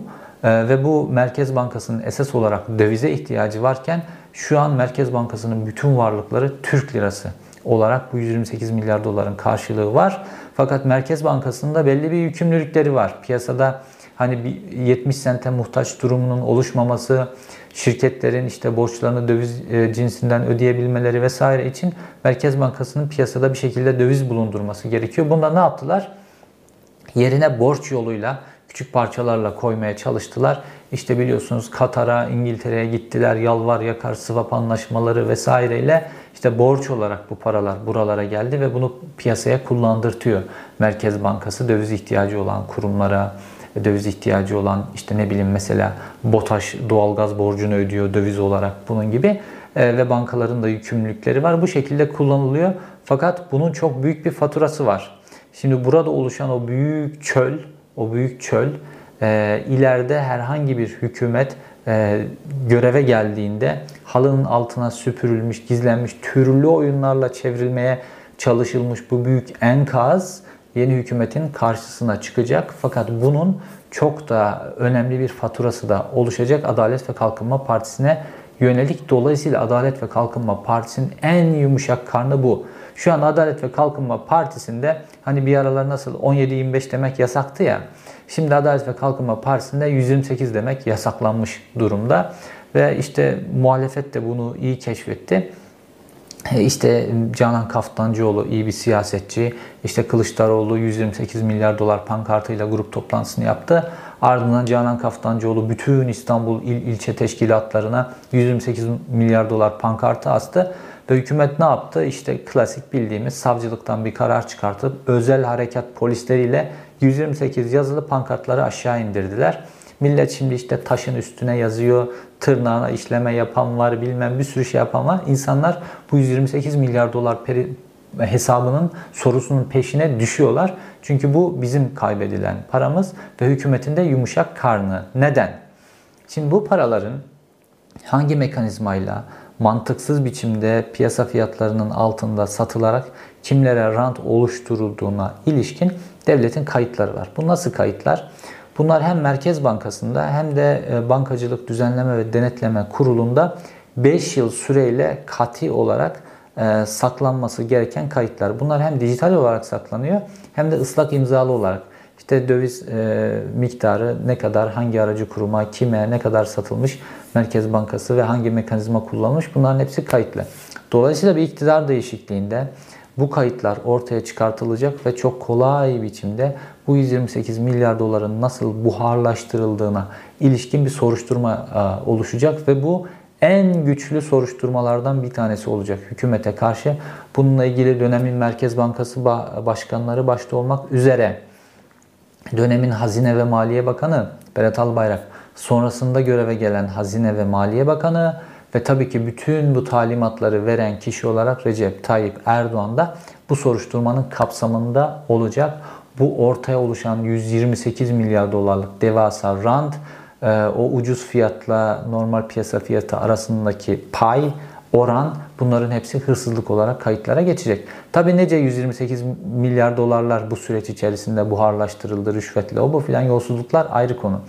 ve 0.45 0.83
bu 0.83 1.07
Merkez 1.09 1.55
Bankası'nın 1.55 2.03
esas 2.03 2.35
olarak 2.35 2.79
dövize 2.79 3.11
ihtiyacı 3.11 3.63
varken 3.63 4.01
şu 4.33 4.59
an 4.59 4.71
Merkez 4.71 5.13
Bankası'nın 5.13 5.65
bütün 5.65 5.97
varlıkları 5.97 6.61
Türk 6.61 6.95
lirası 6.95 7.29
olarak 7.65 8.13
bu 8.13 8.17
128 8.17 8.71
milyar 8.71 9.03
doların 9.03 9.35
karşılığı 9.35 9.93
var. 9.93 10.23
Fakat 10.53 10.85
Merkez 10.85 11.23
Bankası'nda 11.23 11.85
belli 11.85 12.11
bir 12.11 12.17
yükümlülükleri 12.17 12.93
var. 12.93 13.21
Piyasada 13.21 13.81
hani 14.15 14.43
bir 14.43 14.77
70 14.77 15.15
sente 15.15 15.49
muhtaç 15.49 16.01
durumunun 16.01 16.41
oluşmaması, 16.41 17.27
şirketlerin 17.73 18.45
işte 18.45 18.77
borçlarını 18.77 19.27
döviz 19.27 19.61
e, 19.71 19.93
cinsinden 19.93 20.45
ödeyebilmeleri 20.45 21.21
vesaire 21.21 21.67
için 21.67 21.93
Merkez 22.23 22.59
Bankası'nın 22.59 23.09
piyasada 23.09 23.53
bir 23.53 23.57
şekilde 23.57 23.99
döviz 23.99 24.29
bulundurması 24.29 24.87
gerekiyor. 24.87 25.29
Bunda 25.29 25.49
ne 25.49 25.59
yaptılar? 25.59 26.11
Yerine 27.15 27.59
borç 27.59 27.91
yoluyla 27.91 28.39
küçük 28.75 28.93
parçalarla 28.93 29.55
koymaya 29.55 29.97
çalıştılar. 29.97 30.61
İşte 30.91 31.19
biliyorsunuz 31.19 31.69
Katar'a, 31.71 32.29
İngiltere'ye 32.29 32.85
gittiler. 32.85 33.35
Yalvar 33.35 33.81
yakar 33.81 34.13
swap 34.13 34.53
anlaşmaları 34.53 35.29
vesaireyle 35.29 36.11
işte 36.33 36.59
borç 36.59 36.89
olarak 36.89 37.29
bu 37.29 37.35
paralar 37.35 37.87
buralara 37.87 38.23
geldi 38.23 38.61
ve 38.61 38.73
bunu 38.73 38.95
piyasaya 39.17 39.63
kullandırtıyor. 39.63 40.41
Merkez 40.79 41.23
Bankası 41.23 41.69
döviz 41.69 41.91
ihtiyacı 41.91 42.41
olan 42.41 42.67
kurumlara, 42.67 43.35
döviz 43.83 44.07
ihtiyacı 44.07 44.59
olan 44.59 44.85
işte 44.95 45.17
ne 45.17 45.29
bileyim 45.29 45.51
mesela 45.51 45.93
BOTAŞ 46.23 46.75
doğalgaz 46.89 47.39
borcunu 47.39 47.73
ödüyor 47.73 48.13
döviz 48.13 48.39
olarak 48.39 48.73
bunun 48.89 49.11
gibi 49.11 49.41
e, 49.75 49.97
ve 49.97 50.09
bankaların 50.09 50.63
da 50.63 50.67
yükümlülükleri 50.67 51.43
var. 51.43 51.61
Bu 51.61 51.67
şekilde 51.67 52.09
kullanılıyor. 52.09 52.73
Fakat 53.05 53.51
bunun 53.51 53.71
çok 53.71 54.03
büyük 54.03 54.25
bir 54.25 54.31
faturası 54.31 54.85
var. 54.85 55.19
Şimdi 55.53 55.85
burada 55.85 56.09
oluşan 56.09 56.49
o 56.49 56.67
büyük 56.67 57.23
çöl, 57.23 57.53
o 57.97 58.13
büyük 58.13 58.41
çöl 58.41 58.67
e, 59.21 59.61
ileride 59.69 60.21
herhangi 60.21 60.77
bir 60.77 60.87
hükümet 60.87 61.55
e, 61.87 62.21
göreve 62.69 63.01
geldiğinde 63.01 63.79
halının 64.03 64.45
altına 64.45 64.91
süpürülmüş, 64.91 65.65
gizlenmiş, 65.65 66.17
türlü 66.21 66.67
oyunlarla 66.67 67.33
çevrilmeye 67.33 67.99
çalışılmış 68.37 69.11
bu 69.11 69.25
büyük 69.25 69.47
enkaz 69.61 70.41
yeni 70.75 70.93
hükümetin 70.93 71.49
karşısına 71.49 72.21
çıkacak. 72.21 72.73
Fakat 72.81 73.09
bunun 73.21 73.61
çok 73.91 74.29
da 74.29 74.73
önemli 74.77 75.19
bir 75.19 75.27
faturası 75.27 75.89
da 75.89 76.05
oluşacak 76.13 76.69
Adalet 76.69 77.09
ve 77.09 77.13
Kalkınma 77.13 77.63
Partisi'ne 77.63 78.23
yönelik. 78.59 79.09
Dolayısıyla 79.09 79.61
Adalet 79.61 80.03
ve 80.03 80.09
Kalkınma 80.09 80.63
Partisi'nin 80.63 81.11
en 81.21 81.45
yumuşak 81.45 82.07
karnı 82.07 82.43
bu. 82.43 82.65
Şu 82.95 83.13
an 83.13 83.21
Adalet 83.21 83.63
ve 83.63 83.71
Kalkınma 83.71 84.25
Partisi'nde 84.25 85.01
hani 85.21 85.45
bir 85.45 85.57
aralar 85.57 85.89
nasıl 85.89 86.19
17-25 86.19 86.91
demek 86.91 87.19
yasaktı 87.19 87.63
ya. 87.63 87.81
Şimdi 88.27 88.55
Adalet 88.55 88.87
ve 88.87 88.95
Kalkınma 88.95 89.41
Partisi'nde 89.41 89.85
128 89.85 90.53
demek 90.53 90.87
yasaklanmış 90.87 91.63
durumda. 91.79 92.33
Ve 92.75 92.97
işte 92.97 93.39
muhalefet 93.61 94.13
de 94.13 94.29
bunu 94.29 94.57
iyi 94.57 94.79
keşfetti. 94.79 95.51
E, 96.51 96.61
işte 96.61 97.09
Canan 97.35 97.67
Kaftancıoğlu 97.67 98.47
iyi 98.47 98.65
bir 98.65 98.71
siyasetçi. 98.71 99.55
İşte 99.83 100.07
Kılıçdaroğlu 100.07 100.77
128 100.77 101.41
milyar 101.41 101.79
dolar 101.79 102.05
pankartıyla 102.05 102.65
grup 102.65 102.91
toplantısını 102.91 103.45
yaptı. 103.45 103.91
Ardından 104.21 104.65
Canan 104.65 104.97
Kaftancıoğlu 104.97 105.69
bütün 105.69 106.07
İstanbul 106.07 106.63
il 106.63 106.87
ilçe 106.87 107.15
teşkilatlarına 107.15 108.11
128 108.31 108.85
milyar 109.11 109.49
dolar 109.49 109.79
pankartı 109.79 110.29
astı. 110.29 110.75
Ve 111.09 111.15
hükümet 111.15 111.59
ne 111.59 111.65
yaptı? 111.65 112.05
İşte 112.05 112.45
klasik 112.45 112.93
bildiğimiz 112.93 113.33
savcılıktan 113.33 114.05
bir 114.05 114.13
karar 114.13 114.47
çıkartıp 114.47 115.09
özel 115.09 115.43
harekat 115.43 115.85
polisleriyle 115.95 116.71
128 117.01 117.73
yazılı 117.73 118.07
pankartları 118.07 118.63
aşağı 118.63 119.01
indirdiler. 119.01 119.63
Millet 119.99 120.31
şimdi 120.31 120.53
işte 120.53 120.83
taşın 120.83 121.15
üstüne 121.15 121.57
yazıyor, 121.57 122.07
tırnağına 122.39 122.89
işleme 122.89 123.33
yapan 123.33 123.77
var, 123.77 124.01
bilmem 124.01 124.39
bir 124.39 124.43
sürü 124.43 124.65
şey 124.65 124.79
yapan 124.79 125.05
var. 125.07 125.19
İnsanlar 125.27 125.79
bu 126.11 126.17
128 126.17 126.75
milyar 126.75 127.13
dolar 127.13 127.45
peri, 127.45 127.73
hesabının 128.19 128.91
sorusunun 129.13 129.63
peşine 129.63 130.19
düşüyorlar. 130.19 130.73
Çünkü 131.01 131.33
bu 131.33 131.61
bizim 131.61 131.95
kaybedilen 131.95 132.55
paramız 132.71 133.13
ve 133.41 133.45
hükümetin 133.45 133.97
de 133.97 134.01
yumuşak 134.01 134.57
karnı. 134.57 135.05
Neden? 135.15 135.51
Şimdi 136.27 136.51
bu 136.51 136.65
paraların 136.65 137.13
hangi 138.03 138.35
mekanizmayla 138.35 139.23
mantıksız 139.59 140.25
biçimde 140.25 140.85
piyasa 140.93 141.25
fiyatlarının 141.25 141.89
altında 141.89 142.47
satılarak 142.47 143.05
kimlere 143.43 143.93
rant 143.93 144.19
oluşturulduğuna 144.19 145.33
ilişkin 145.45 145.93
devletin 146.27 146.65
kayıtları 146.65 147.15
var. 147.15 147.29
Bu 147.37 147.47
nasıl 147.47 147.71
kayıtlar? 147.71 148.31
Bunlar 148.77 149.03
hem 149.03 149.21
Merkez 149.21 149.63
Bankası'nda 149.63 150.31
hem 150.31 150.55
de 150.55 150.83
e, 150.91 151.09
Bankacılık 151.09 151.67
Düzenleme 151.67 152.17
ve 152.17 152.33
Denetleme 152.33 152.87
Kurulu'nda 152.89 153.57
5 153.97 154.37
yıl 154.37 154.49
süreyle 154.49 155.23
kati 155.25 155.71
olarak 155.71 156.23
e, 156.57 156.85
saklanması 156.85 157.63
gereken 157.63 158.09
kayıtlar. 158.09 158.59
Bunlar 158.59 158.81
hem 158.81 158.99
dijital 158.99 159.33
olarak 159.33 159.65
saklanıyor 159.65 160.21
hem 160.53 160.71
de 160.71 160.75
ıslak 160.75 161.13
imzalı 161.13 161.51
olarak. 161.51 161.81
İşte 162.17 162.49
döviz 162.49 162.87
e, 162.87 163.43
miktarı 163.55 164.27
ne 164.27 164.37
kadar, 164.37 164.71
hangi 164.71 165.01
aracı 165.01 165.29
kuruma, 165.29 165.71
kime, 165.71 166.11
ne 166.11 166.19
kadar 166.19 166.45
satılmış, 166.45 166.99
Merkez 167.35 167.73
Bankası 167.73 168.17
ve 168.17 168.21
hangi 168.21 168.51
mekanizma 168.51 169.05
kullanmış 169.05 169.55
bunların 169.55 169.79
hepsi 169.79 170.05
kayıtlı. 170.05 170.45
Dolayısıyla 170.91 171.35
bir 171.35 171.41
iktidar 171.41 171.87
değişikliğinde 171.87 172.67
bu 173.17 173.29
kayıtlar 173.29 173.77
ortaya 173.85 174.25
çıkartılacak 174.25 175.05
ve 175.05 175.15
çok 175.15 175.41
kolay 175.41 176.01
biçimde 176.01 176.55
bu 176.87 176.97
128 176.97 177.57
milyar 177.57 177.99
doların 177.99 178.41
nasıl 178.41 178.85
buharlaştırıldığına 178.85 180.07
ilişkin 180.39 180.85
bir 180.85 180.89
soruşturma 180.89 181.67
e, 181.75 182.09
oluşacak 182.09 182.67
ve 182.67 182.83
bu 182.83 183.07
en 183.41 183.85
güçlü 183.85 184.21
soruşturmalardan 184.21 185.23
bir 185.23 185.29
tanesi 185.29 185.69
olacak 185.69 185.99
hükümete 186.11 186.55
karşı. 186.55 186.97
Bununla 187.35 187.65
ilgili 187.65 187.99
dönemin 187.99 188.33
Merkez 188.33 188.77
Bankası 188.77 189.25
başkanları 189.65 190.27
başta 190.27 190.57
olmak 190.57 190.91
üzere 190.91 191.41
dönemin 192.57 192.89
Hazine 192.89 193.37
ve 193.37 193.43
Maliye 193.43 193.85
Bakanı 193.85 194.29
Berat 194.57 194.79
Albayrak, 194.79 195.27
sonrasında 195.55 196.21
göreve 196.21 196.55
gelen 196.55 196.87
Hazine 196.87 197.37
ve 197.37 197.43
Maliye 197.45 197.87
Bakanı 197.87 198.41
ve 198.75 198.83
tabii 198.83 199.09
ki 199.09 199.27
bütün 199.27 199.75
bu 199.75 199.83
talimatları 199.83 200.65
veren 200.65 200.99
kişi 200.99 201.27
olarak 201.27 201.65
Recep 201.65 202.03
Tayyip 202.03 202.41
Erdoğan 202.45 202.97
da 202.97 203.17
bu 203.49 203.55
soruşturmanın 203.55 204.23
kapsamında 204.29 205.23
olacak. 205.29 205.81
Bu 206.19 206.47
ortaya 206.47 206.79
oluşan 206.79 207.17
128 207.17 208.11
milyar 208.11 208.51
dolarlık 208.51 209.01
devasa 209.01 209.63
rant 209.63 209.95
o 210.77 210.89
ucuz 210.93 211.25
fiyatla 211.25 212.05
normal 212.09 212.47
piyasa 212.47 212.79
fiyatı 212.79 213.17
arasındaki 213.17 214.05
pay, 214.11 214.53
oran 214.93 215.35
bunların 215.59 215.91
hepsi 215.91 216.19
hırsızlık 216.19 216.71
olarak 216.71 217.01
kayıtlara 217.01 217.41
geçecek. 217.41 217.87
Tabi 218.11 218.37
nece 218.37 218.55
128 218.55 219.23
milyar 219.55 219.97
dolarlar 219.97 220.51
bu 220.51 220.55
süreç 220.55 220.89
içerisinde 220.89 221.51
buharlaştırıldı 221.51 222.33
rüşvetle 222.33 222.81
o 222.81 222.93
bu 222.93 222.99
filan 222.99 223.21
yolsuzluklar 223.21 223.87
ayrı 223.91 224.17
konu. 224.17 224.41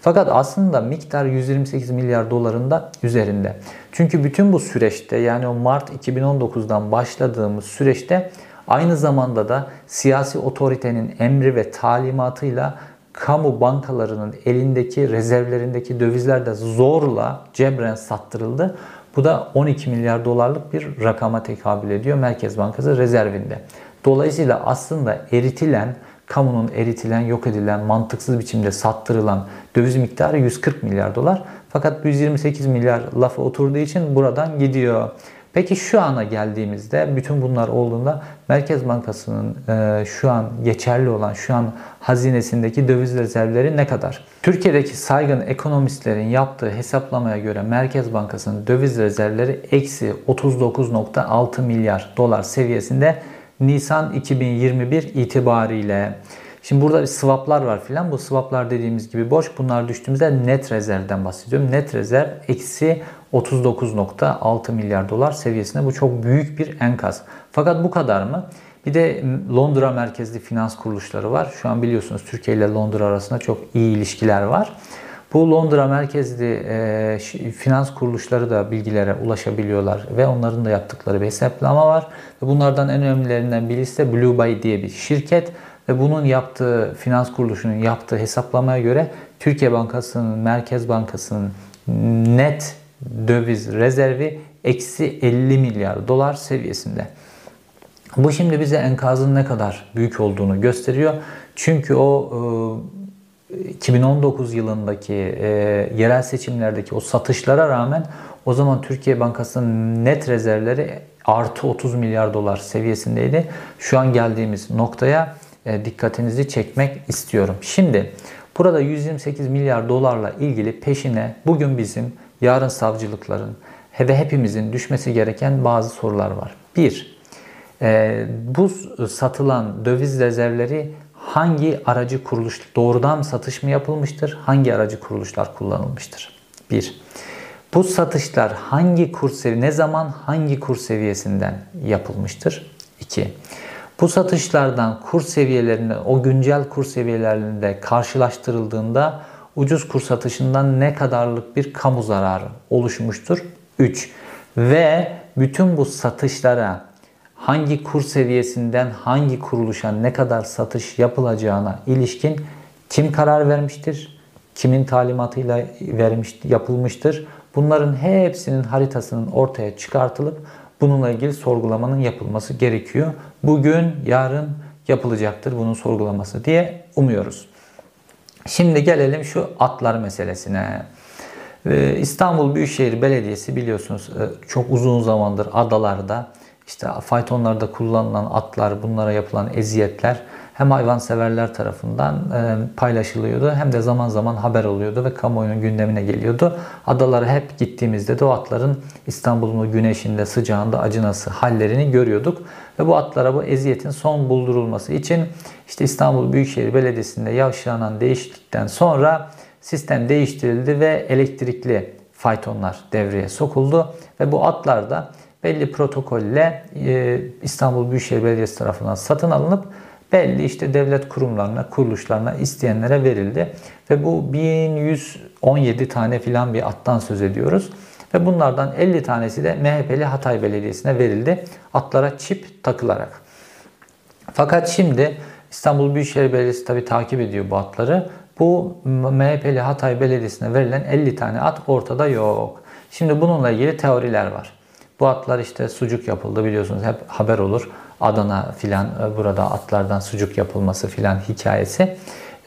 Fakat 0.00 0.28
aslında 0.32 0.80
miktar 0.80 1.24
128 1.24 1.90
milyar 1.90 2.30
doların 2.30 2.70
da 2.70 2.90
üzerinde. 3.02 3.56
Çünkü 3.92 4.24
bütün 4.24 4.52
bu 4.52 4.60
süreçte 4.60 5.16
yani 5.16 5.46
o 5.46 5.54
Mart 5.54 6.06
2019'dan 6.08 6.92
başladığımız 6.92 7.64
süreçte 7.64 8.30
aynı 8.68 8.96
zamanda 8.96 9.48
da 9.48 9.66
siyasi 9.86 10.38
otoritenin 10.38 11.16
emri 11.18 11.56
ve 11.56 11.70
talimatıyla 11.70 12.74
kamu 13.14 13.60
bankalarının 13.60 14.34
elindeki 14.44 15.10
rezervlerindeki 15.10 16.00
dövizler 16.00 16.46
de 16.46 16.54
zorla 16.54 17.40
cebren 17.52 17.94
sattırıldı. 17.94 18.76
Bu 19.16 19.24
da 19.24 19.48
12 19.54 19.90
milyar 19.90 20.24
dolarlık 20.24 20.72
bir 20.72 21.04
rakama 21.04 21.42
tekabül 21.42 21.90
ediyor 21.90 22.18
Merkez 22.18 22.58
Bankası 22.58 22.98
rezervinde. 22.98 23.60
Dolayısıyla 24.04 24.62
aslında 24.64 25.18
eritilen, 25.32 25.96
kamunun 26.26 26.70
eritilen, 26.74 27.20
yok 27.20 27.46
edilen, 27.46 27.80
mantıksız 27.80 28.38
biçimde 28.38 28.72
sattırılan 28.72 29.46
döviz 29.76 29.96
miktarı 29.96 30.38
140 30.38 30.82
milyar 30.82 31.14
dolar. 31.14 31.42
Fakat 31.68 32.04
128 32.04 32.66
milyar 32.66 33.02
lafa 33.20 33.42
oturduğu 33.42 33.78
için 33.78 34.14
buradan 34.14 34.58
gidiyor. 34.58 35.10
Peki 35.54 35.76
şu 35.76 36.00
ana 36.00 36.22
geldiğimizde 36.22 37.16
bütün 37.16 37.42
bunlar 37.42 37.68
olduğunda 37.68 38.22
Merkez 38.48 38.88
Bankası'nın 38.88 39.56
e, 39.68 40.04
şu 40.04 40.30
an 40.30 40.50
geçerli 40.64 41.08
olan 41.08 41.32
şu 41.32 41.54
an 41.54 41.72
hazinesindeki 42.00 42.88
döviz 42.88 43.18
rezervleri 43.18 43.76
ne 43.76 43.86
kadar? 43.86 44.24
Türkiye'deki 44.42 44.96
saygın 44.96 45.40
ekonomistlerin 45.40 46.28
yaptığı 46.28 46.70
hesaplamaya 46.70 47.38
göre 47.38 47.62
Merkez 47.62 48.14
Bankası'nın 48.14 48.66
döviz 48.66 48.98
rezervleri 48.98 49.60
eksi 49.70 50.14
39.6 50.28 51.62
milyar 51.62 52.14
dolar 52.16 52.42
seviyesinde 52.42 53.22
Nisan 53.60 54.12
2021 54.12 55.02
itibariyle. 55.02 56.14
Şimdi 56.62 56.82
burada 56.82 57.02
bir 57.02 57.06
swaplar 57.06 57.62
var 57.62 57.84
filan. 57.84 58.12
Bu 58.12 58.18
swaplar 58.18 58.70
dediğimiz 58.70 59.10
gibi 59.10 59.30
boş. 59.30 59.50
Bunlar 59.58 59.88
düştüğümüzde 59.88 60.46
net 60.46 60.72
rezervden 60.72 61.24
bahsediyorum. 61.24 61.70
Net 61.70 61.94
rezerv 61.94 62.28
eksi 62.48 63.02
39.6 63.34 64.72
milyar 64.72 65.08
dolar 65.08 65.32
seviyesinde. 65.32 65.84
Bu 65.84 65.92
çok 65.92 66.22
büyük 66.22 66.58
bir 66.58 66.80
enkaz. 66.80 67.22
Fakat 67.52 67.84
bu 67.84 67.90
kadar 67.90 68.22
mı? 68.22 68.46
Bir 68.86 68.94
de 68.94 69.24
Londra 69.54 69.90
merkezli 69.90 70.38
finans 70.38 70.76
kuruluşları 70.76 71.32
var. 71.32 71.52
Şu 71.62 71.68
an 71.68 71.82
biliyorsunuz 71.82 72.24
Türkiye 72.24 72.56
ile 72.56 72.68
Londra 72.68 73.04
arasında 73.04 73.38
çok 73.38 73.58
iyi 73.74 73.96
ilişkiler 73.96 74.42
var. 74.42 74.72
Bu 75.32 75.50
Londra 75.50 75.86
merkezli 75.86 76.66
e, 76.68 77.18
finans 77.58 77.94
kuruluşları 77.94 78.50
da 78.50 78.70
bilgilere 78.70 79.14
ulaşabiliyorlar 79.14 80.06
ve 80.16 80.26
onların 80.26 80.64
da 80.64 80.70
yaptıkları 80.70 81.20
bir 81.20 81.26
hesaplama 81.26 81.86
var. 81.86 82.06
Ve 82.42 82.46
bunlardan 82.46 82.88
en 82.88 83.02
önemlilerinden 83.02 83.68
birisi 83.68 83.98
de 83.98 84.12
Blue 84.12 84.38
Bay 84.38 84.62
diye 84.62 84.82
bir 84.82 84.88
şirket 84.88 85.52
ve 85.88 86.00
bunun 86.00 86.24
yaptığı 86.24 86.94
finans 86.98 87.32
kuruluşunun 87.32 87.74
yaptığı 87.74 88.18
hesaplamaya 88.18 88.82
göre 88.82 89.10
Türkiye 89.40 89.72
Bankası'nın, 89.72 90.38
Merkez 90.38 90.88
Bankası'nın 90.88 91.50
net 92.36 92.83
döviz 93.28 93.72
rezervi 93.72 94.40
eksi 94.64 95.18
50 95.22 95.58
milyar 95.58 96.08
dolar 96.08 96.34
seviyesinde. 96.34 97.06
Bu 98.16 98.32
şimdi 98.32 98.60
bize 98.60 98.76
enkazın 98.76 99.34
ne 99.34 99.44
kadar 99.44 99.84
büyük 99.96 100.20
olduğunu 100.20 100.60
gösteriyor. 100.60 101.14
Çünkü 101.56 101.94
o 101.94 102.80
2019 103.68 104.54
e, 104.54 104.56
yılındaki 104.56 105.14
e, 105.14 105.48
yerel 105.96 106.22
seçimlerdeki 106.22 106.94
o 106.94 107.00
satışlara 107.00 107.68
rağmen 107.68 108.06
o 108.46 108.54
zaman 108.54 108.80
Türkiye 108.80 109.20
Bankası'nın 109.20 110.04
net 110.04 110.28
rezervleri 110.28 110.98
artı 111.24 111.66
30 111.66 111.94
milyar 111.94 112.34
dolar 112.34 112.56
seviyesindeydi. 112.56 113.46
Şu 113.78 113.98
an 113.98 114.12
geldiğimiz 114.12 114.70
noktaya 114.70 115.36
e, 115.66 115.84
dikkatinizi 115.84 116.48
çekmek 116.48 117.00
istiyorum. 117.08 117.54
Şimdi 117.60 118.12
burada 118.58 118.80
128 118.80 119.48
milyar 119.48 119.88
dolarla 119.88 120.30
ilgili 120.30 120.80
peşine 120.80 121.34
bugün 121.46 121.78
bizim 121.78 122.12
yarın 122.44 122.68
savcılıkların 122.68 123.56
ve 124.00 124.16
hepimizin 124.16 124.72
düşmesi 124.72 125.12
gereken 125.12 125.64
bazı 125.64 125.88
sorular 125.88 126.30
var. 126.30 126.54
Bir, 126.76 127.18
e, 127.82 128.26
bu 128.46 128.68
satılan 129.08 129.84
döviz 129.84 130.20
rezervleri 130.20 130.94
hangi 131.12 131.80
aracı 131.86 132.24
kuruluş 132.24 132.60
doğrudan 132.76 133.22
satış 133.22 133.62
mı 133.62 133.70
yapılmıştır? 133.70 134.38
Hangi 134.46 134.74
aracı 134.74 135.00
kuruluşlar 135.00 135.54
kullanılmıştır? 135.54 136.34
Bir, 136.70 137.00
bu 137.74 137.84
satışlar 137.84 138.52
hangi 138.52 139.12
kur 139.12 139.30
sevi 139.30 139.60
ne 139.60 139.72
zaman 139.72 140.08
hangi 140.08 140.60
kur 140.60 140.76
seviyesinden 140.76 141.54
yapılmıştır? 141.86 142.76
İki, 143.00 143.34
bu 144.00 144.08
satışlardan 144.08 145.00
kur 145.00 145.20
seviyelerinde 145.20 145.96
o 145.98 146.22
güncel 146.22 146.68
kur 146.68 146.84
seviyelerinde 146.84 147.80
karşılaştırıldığında 147.80 149.20
ucuz 149.56 149.88
kur 149.88 150.00
satışından 150.00 150.80
ne 150.80 150.94
kadarlık 150.94 151.56
bir 151.56 151.72
kamu 151.72 152.02
zararı 152.02 152.48
oluşmuştur? 152.70 153.44
3. 153.78 154.10
Ve 154.56 155.12
bütün 155.36 155.76
bu 155.76 155.84
satışlara 155.84 156.84
hangi 157.34 157.82
kur 157.82 158.02
seviyesinden 158.02 158.90
hangi 158.90 159.38
kuruluşa 159.38 159.92
ne 159.92 160.12
kadar 160.12 160.42
satış 160.42 160.98
yapılacağına 160.98 161.78
ilişkin 161.86 162.40
kim 162.90 163.12
karar 163.12 163.48
vermiştir? 163.48 164.18
Kimin 164.54 164.84
talimatıyla 164.84 165.66
vermiş, 165.80 166.40
yapılmıştır? 166.44 167.26
Bunların 167.54 167.96
hepsinin 167.96 168.62
haritasının 168.62 169.26
ortaya 169.26 169.76
çıkartılıp 169.76 170.46
bununla 170.80 171.10
ilgili 171.10 171.32
sorgulamanın 171.32 172.00
yapılması 172.00 172.54
gerekiyor. 172.54 173.12
Bugün, 173.42 173.92
yarın 174.06 174.48
yapılacaktır 174.88 175.58
bunun 175.58 175.74
sorgulaması 175.74 176.44
diye 176.44 176.84
umuyoruz. 176.96 177.48
Şimdi 178.46 178.84
gelelim 178.84 179.24
şu 179.24 179.50
atlar 179.60 179.98
meselesine. 179.98 180.82
Ee, 181.66 181.96
İstanbul 181.98 182.54
Büyükşehir 182.54 183.02
Belediyesi 183.02 183.56
biliyorsunuz 183.56 184.10
e, 184.20 184.48
çok 184.48 184.70
uzun 184.70 185.02
zamandır 185.02 185.48
adalarda 185.52 186.28
işte 186.66 186.86
faytonlarda 187.04 187.72
kullanılan 187.72 188.24
atlar, 188.24 188.82
bunlara 188.82 189.12
yapılan 189.12 189.50
eziyetler 189.54 190.20
hem 190.54 190.70
hayvanseverler 190.70 191.54
tarafından 191.54 192.14
e, 192.14 192.56
paylaşılıyordu 192.76 193.50
hem 193.50 193.72
de 193.72 193.82
zaman 193.82 194.08
zaman 194.08 194.34
haber 194.36 194.64
oluyordu 194.64 195.04
ve 195.04 195.14
kamuoyunun 195.14 195.60
gündemine 195.60 196.02
geliyordu. 196.02 196.58
Adalara 196.86 197.26
hep 197.26 197.58
gittiğimizde 197.58 198.18
de 198.18 198.24
o 198.24 198.30
atların 198.30 198.80
İstanbul'un 199.06 199.72
güneşinde, 199.72 200.26
sıcağında 200.26 200.80
acınası 200.80 201.30
hallerini 201.30 201.90
görüyorduk. 201.90 202.42
Ve 202.78 202.86
bu 202.86 202.96
atlara 202.96 203.34
bu 203.34 203.42
eziyetin 203.42 203.90
son 203.90 204.28
buldurulması 204.28 204.92
için 204.92 205.24
işte 205.68 205.84
İstanbul 205.84 206.32
Büyükşehir 206.32 206.74
Belediyesi'nde 206.74 207.30
yaşanan 207.30 208.00
değişiklikten 208.00 208.66
sonra 208.66 209.30
sistem 209.60 210.08
değiştirildi 210.08 210.80
ve 210.80 211.06
elektrikli 211.08 211.94
faytonlar 212.12 212.80
devreye 212.92 213.28
sokuldu 213.28 213.94
ve 214.20 214.32
bu 214.32 214.46
atlar 214.46 214.90
da 214.90 215.10
belli 215.44 215.72
protokolle 215.72 216.64
e, 216.76 217.20
İstanbul 217.42 217.90
Büyükşehir 217.90 218.24
Belediyesi 218.24 218.58
tarafından 218.58 218.94
satın 218.94 219.30
alınıp 219.30 219.64
belli 220.12 220.44
işte 220.44 220.74
devlet 220.74 221.08
kurumlarına, 221.08 221.70
kuruluşlarına, 221.70 222.34
isteyenlere 222.34 223.04
verildi. 223.04 223.52
Ve 223.90 224.04
bu 224.04 224.32
1117 224.32 225.88
tane 225.88 226.18
filan 226.18 226.54
bir 226.54 226.68
attan 226.68 226.98
söz 226.98 227.22
ediyoruz. 227.22 227.70
Ve 228.14 228.26
bunlardan 228.26 228.74
50 228.78 229.02
tanesi 229.02 229.44
de 229.44 229.54
MHP'li 229.54 230.04
Hatay 230.04 230.42
Belediyesi'ne 230.42 230.98
verildi. 230.98 231.44
Atlara 231.74 232.18
çip 232.18 232.64
takılarak. 232.64 233.20
Fakat 234.32 234.68
şimdi 234.68 235.16
İstanbul 235.50 235.94
Büyükşehir 235.94 236.32
Belediyesi 236.32 236.64
tabi 236.64 236.84
takip 236.84 237.20
ediyor 237.20 237.50
bu 237.50 237.56
atları. 237.56 238.10
Bu 238.38 238.76
MHP'li 238.84 239.60
Hatay 239.60 240.00
Belediyesi'ne 240.00 240.54
verilen 240.54 240.84
50 240.90 241.16
tane 241.16 241.40
at 241.40 241.60
ortada 241.66 242.08
yok. 242.08 242.62
Şimdi 242.90 243.20
bununla 243.20 243.50
ilgili 243.50 243.76
teoriler 243.76 244.26
var. 244.26 244.52
Bu 245.00 245.06
atlar 245.06 245.38
işte 245.38 245.68
sucuk 245.68 246.08
yapıldı 246.08 246.44
biliyorsunuz 246.44 246.82
hep 246.84 246.96
haber 247.06 247.38
olur. 247.38 247.70
Adana 248.00 248.52
filan 248.58 248.86
e, 248.86 249.16
burada 249.16 249.50
atlardan 249.50 250.00
sucuk 250.00 250.38
yapılması 250.38 250.88
filan 250.88 251.18
hikayesi. 251.28 251.96